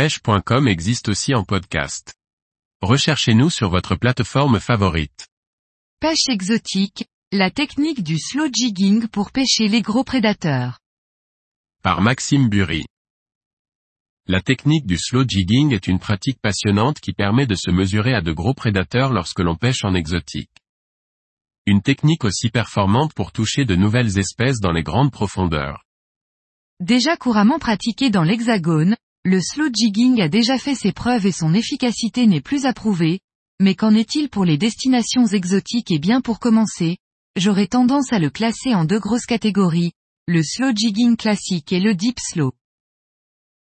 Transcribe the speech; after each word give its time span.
pêche.com 0.00 0.66
existe 0.66 1.10
aussi 1.10 1.34
en 1.34 1.44
podcast. 1.44 2.14
Recherchez-nous 2.80 3.50
sur 3.50 3.68
votre 3.68 3.96
plateforme 3.96 4.58
favorite. 4.58 5.28
Pêche 6.00 6.26
exotique, 6.30 7.04
la 7.32 7.50
technique 7.50 8.02
du 8.02 8.18
slow 8.18 8.46
jigging 8.50 9.08
pour 9.08 9.30
pêcher 9.30 9.68
les 9.68 9.82
gros 9.82 10.02
prédateurs. 10.02 10.78
Par 11.82 12.00
Maxime 12.00 12.48
Burry. 12.48 12.86
La 14.26 14.40
technique 14.40 14.86
du 14.86 14.96
slow 14.96 15.24
jigging 15.28 15.74
est 15.74 15.86
une 15.86 15.98
pratique 15.98 16.40
passionnante 16.40 16.98
qui 16.98 17.12
permet 17.12 17.46
de 17.46 17.54
se 17.54 17.70
mesurer 17.70 18.14
à 18.14 18.22
de 18.22 18.32
gros 18.32 18.54
prédateurs 18.54 19.12
lorsque 19.12 19.40
l'on 19.40 19.56
pêche 19.56 19.84
en 19.84 19.94
exotique. 19.94 20.56
Une 21.66 21.82
technique 21.82 22.24
aussi 22.24 22.48
performante 22.48 23.12
pour 23.12 23.32
toucher 23.32 23.66
de 23.66 23.76
nouvelles 23.76 24.18
espèces 24.18 24.60
dans 24.60 24.72
les 24.72 24.82
grandes 24.82 25.12
profondeurs. 25.12 25.84
Déjà 26.80 27.18
couramment 27.18 27.58
pratiqué 27.58 28.08
dans 28.08 28.22
l'hexagone, 28.22 28.96
le 29.24 29.38
slow 29.42 29.68
jigging 29.70 30.22
a 30.22 30.30
déjà 30.30 30.56
fait 30.56 30.74
ses 30.74 30.92
preuves 30.92 31.26
et 31.26 31.32
son 31.32 31.52
efficacité 31.52 32.26
n'est 32.26 32.40
plus 32.40 32.64
approuvée, 32.64 33.20
mais 33.60 33.74
qu'en 33.74 33.94
est-il 33.94 34.30
pour 34.30 34.46
les 34.46 34.56
destinations 34.56 35.26
exotiques 35.26 35.90
et 35.90 35.98
bien 35.98 36.22
pour 36.22 36.38
commencer, 36.38 36.96
j'aurais 37.36 37.66
tendance 37.66 38.14
à 38.14 38.18
le 38.18 38.30
classer 38.30 38.74
en 38.74 38.86
deux 38.86 38.98
grosses 38.98 39.26
catégories, 39.26 39.92
le 40.26 40.42
slow 40.42 40.72
jigging 40.74 41.18
classique 41.18 41.70
et 41.70 41.80
le 41.80 41.94
deep 41.94 42.18
slow. 42.18 42.52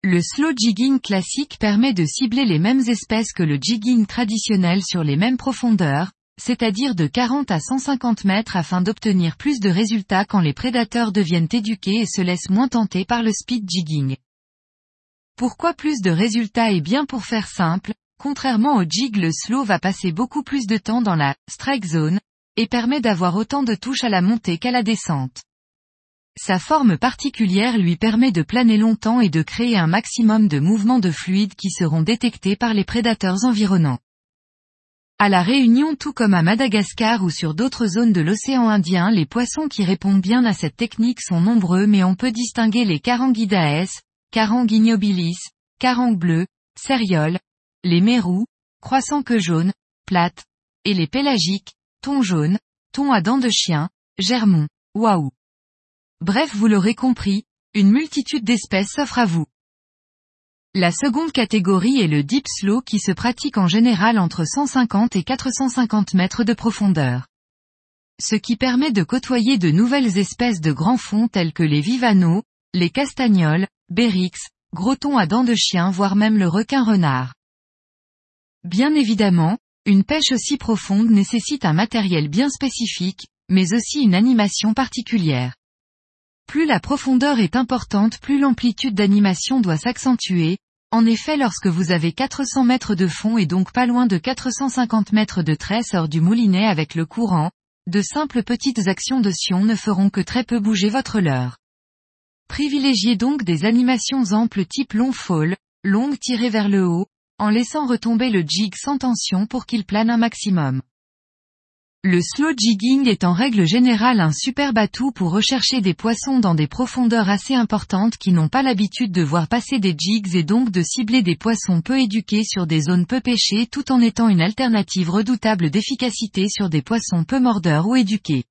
Le 0.03 0.21
slow 0.21 0.51
jigging 0.53 0.99
classique 0.99 1.57
permet 1.59 1.93
de 1.93 2.05
cibler 2.05 2.43
les 2.43 2.59
mêmes 2.59 2.83
espèces 2.85 3.31
que 3.31 3.43
le 3.43 3.57
jigging 3.61 4.05
traditionnel 4.05 4.81
sur 4.83 5.05
les 5.05 5.15
mêmes 5.15 5.37
profondeurs, 5.37 6.11
c'est-à-dire 6.41 6.93
de 6.93 7.07
40 7.07 7.51
à 7.51 7.61
150 7.61 8.25
mètres 8.25 8.57
afin 8.57 8.81
d'obtenir 8.81 9.37
plus 9.37 9.61
de 9.61 9.69
résultats 9.69 10.25
quand 10.25 10.41
les 10.41 10.53
prédateurs 10.53 11.13
deviennent 11.13 11.47
éduqués 11.53 12.01
et 12.01 12.05
se 12.05 12.21
laissent 12.21 12.49
moins 12.49 12.67
tenter 12.67 13.05
par 13.05 13.23
le 13.23 13.31
speed 13.31 13.63
jigging. 13.69 14.17
Pourquoi 15.37 15.75
plus 15.75 16.01
de 16.01 16.09
résultats 16.09 16.71
et 16.71 16.81
bien 16.81 17.05
pour 17.05 17.23
faire 17.23 17.47
simple, 17.47 17.93
contrairement 18.19 18.77
au 18.77 18.83
jig 18.89 19.17
le 19.17 19.29
slow 19.31 19.63
va 19.63 19.77
passer 19.77 20.11
beaucoup 20.11 20.41
plus 20.41 20.65
de 20.65 20.77
temps 20.77 21.03
dans 21.03 21.15
la 21.15 21.35
strike 21.47 21.85
zone, 21.85 22.19
et 22.55 22.65
permet 22.65 23.01
d'avoir 23.01 23.35
autant 23.35 23.61
de 23.61 23.75
touches 23.75 24.03
à 24.03 24.09
la 24.09 24.23
montée 24.23 24.57
qu'à 24.57 24.71
la 24.71 24.81
descente. 24.81 25.43
Sa 26.39 26.57
forme 26.57 26.97
particulière 26.97 27.77
lui 27.77 27.97
permet 27.97 28.31
de 28.31 28.41
planer 28.41 28.77
longtemps 28.77 29.21
et 29.21 29.29
de 29.29 29.43
créer 29.43 29.77
un 29.77 29.85
maximum 29.85 30.47
de 30.47 30.59
mouvements 30.59 30.97
de 30.97 31.11
fluide 31.11 31.53
qui 31.53 31.69
seront 31.69 32.01
détectés 32.01 32.55
par 32.55 32.73
les 32.73 32.83
prédateurs 32.83 33.45
environnants. 33.45 33.99
À 35.19 35.29
la 35.29 35.43
Réunion 35.43 35.95
tout 35.95 36.13
comme 36.13 36.33
à 36.33 36.41
Madagascar 36.41 37.23
ou 37.23 37.29
sur 37.29 37.53
d'autres 37.53 37.85
zones 37.85 38.13
de 38.13 38.21
l'océan 38.21 38.69
Indien 38.69 39.11
les 39.11 39.27
poissons 39.27 39.67
qui 39.67 39.83
répondent 39.83 40.21
bien 40.21 40.45
à 40.45 40.53
cette 40.53 40.77
technique 40.77 41.21
sont 41.21 41.41
nombreux 41.41 41.85
mais 41.85 42.03
on 42.03 42.15
peut 42.15 42.31
distinguer 42.31 42.85
les 42.85 42.99
caranguidaes, 42.99 44.01
Carang 44.37 44.67
ignobilis, 44.69 45.49
carang 45.79 46.11
bleu, 46.11 46.45
céréole, 46.79 47.39
les 47.83 48.01
mérous, 48.01 48.45
croissants 48.83 49.23
que 49.23 49.39
jaune, 49.39 49.73
plates, 50.05 50.45
et 50.85 50.93
les 50.93 51.07
pélagiques, 51.07 51.73
thon 52.03 52.21
jaune, 52.21 52.59
thon 52.93 53.11
à 53.11 53.21
dents 53.21 53.39
de 53.39 53.49
chien, 53.49 53.89
germon, 54.19 54.67
waouh. 54.93 55.31
Bref 56.21 56.55
vous 56.55 56.67
l'aurez 56.67 56.93
compris, 56.93 57.45
une 57.73 57.89
multitude 57.89 58.43
d'espèces 58.43 58.91
s'offre 58.91 59.17
à 59.17 59.25
vous. 59.25 59.47
La 60.75 60.91
seconde 60.91 61.31
catégorie 61.31 61.99
est 61.99 62.07
le 62.07 62.21
deep 62.21 62.45
slow 62.47 62.81
qui 62.81 62.99
se 62.99 63.13
pratique 63.13 63.57
en 63.57 63.65
général 63.65 64.19
entre 64.19 64.45
150 64.45 65.15
et 65.15 65.23
450 65.23 66.13
mètres 66.13 66.43
de 66.43 66.53
profondeur. 66.53 67.25
Ce 68.21 68.35
qui 68.35 68.55
permet 68.55 68.91
de 68.91 69.01
côtoyer 69.01 69.57
de 69.57 69.71
nouvelles 69.71 70.19
espèces 70.19 70.61
de 70.61 70.71
grands 70.71 70.97
fonds 70.97 71.27
tels 71.27 71.53
que 71.53 71.63
les 71.63 71.81
vivanos, 71.81 72.43
les 72.75 72.91
castagnols, 72.91 73.67
Bérix, 73.89 74.49
gros 74.73 74.97
thon 74.97 75.17
à 75.17 75.25
dents 75.25 75.45
de 75.45 75.55
chien 75.55 75.91
voire 75.91 76.17
même 76.17 76.37
le 76.37 76.49
requin 76.49 76.83
renard. 76.83 77.33
Bien 78.65 78.93
évidemment, 78.93 79.57
une 79.85 80.03
pêche 80.03 80.33
aussi 80.33 80.57
profonde 80.57 81.09
nécessite 81.09 81.63
un 81.63 81.71
matériel 81.71 82.27
bien 82.27 82.49
spécifique, 82.49 83.27
mais 83.47 83.73
aussi 83.73 84.01
une 84.01 84.13
animation 84.13 84.73
particulière. 84.73 85.55
Plus 86.47 86.65
la 86.65 86.81
profondeur 86.81 87.39
est 87.39 87.55
importante 87.55 88.19
plus 88.19 88.39
l'amplitude 88.39 88.93
d'animation 88.93 89.61
doit 89.61 89.77
s'accentuer, 89.77 90.57
en 90.91 91.05
effet 91.05 91.37
lorsque 91.37 91.67
vous 91.67 91.91
avez 91.91 92.11
400 92.11 92.65
mètres 92.65 92.93
de 92.93 93.07
fond 93.07 93.37
et 93.37 93.45
donc 93.45 93.71
pas 93.71 93.85
loin 93.85 94.05
de 94.05 94.17
450 94.17 95.13
mètres 95.13 95.43
de 95.43 95.55
tresse 95.55 95.93
hors 95.93 96.09
du 96.09 96.19
moulinet 96.19 96.65
avec 96.65 96.93
le 96.93 97.05
courant, 97.05 97.51
de 97.87 98.01
simples 98.01 98.43
petites 98.43 98.89
actions 98.89 99.21
de 99.21 99.31
sion 99.31 99.63
ne 99.63 99.75
feront 99.75 100.09
que 100.09 100.19
très 100.19 100.43
peu 100.43 100.59
bouger 100.59 100.89
votre 100.89 101.21
leurre. 101.21 101.57
Privilégiez 102.47 103.15
donc 103.15 103.43
des 103.43 103.65
animations 103.65 104.31
amples 104.31 104.65
type 104.65 104.93
long 104.93 105.11
fall, 105.11 105.55
longue 105.83 106.17
tirée 106.19 106.49
vers 106.49 106.69
le 106.69 106.87
haut, 106.87 107.07
en 107.39 107.49
laissant 107.49 107.85
retomber 107.85 108.29
le 108.29 108.41
jig 108.41 108.73
sans 108.75 108.97
tension 108.97 109.45
pour 109.45 109.65
qu'il 109.65 109.85
plane 109.85 110.09
un 110.09 110.17
maximum. 110.17 110.81
Le 112.03 112.21
slow 112.21 112.51
jigging 112.57 113.07
est 113.07 113.23
en 113.23 113.33
règle 113.33 113.67
générale 113.67 114.21
un 114.21 114.31
super 114.31 114.71
atout 114.75 115.11
pour 115.11 115.31
rechercher 115.31 115.81
des 115.81 115.93
poissons 115.93 116.39
dans 116.39 116.55
des 116.55 116.67
profondeurs 116.67 117.29
assez 117.29 117.53
importantes 117.53 118.17
qui 118.17 118.31
n'ont 118.31 118.47
pas 118.47 118.63
l'habitude 118.63 119.11
de 119.11 119.23
voir 119.23 119.47
passer 119.47 119.79
des 119.79 119.95
jigs 119.97 120.35
et 120.35 120.43
donc 120.43 120.71
de 120.71 120.81
cibler 120.83 121.21
des 121.21 121.35
poissons 121.35 121.81
peu 121.81 121.99
éduqués 121.99 122.43
sur 122.43 122.65
des 122.65 122.81
zones 122.81 123.07
peu 123.07 123.19
pêchées 123.19 123.67
tout 123.67 123.91
en 123.91 123.99
étant 123.99 124.29
une 124.29 124.41
alternative 124.41 125.09
redoutable 125.09 125.69
d'efficacité 125.69 126.47
sur 126.49 126.69
des 126.69 126.81
poissons 126.81 127.23
peu 127.23 127.39
mordeurs 127.39 127.87
ou 127.87 127.95
éduqués. 127.95 128.45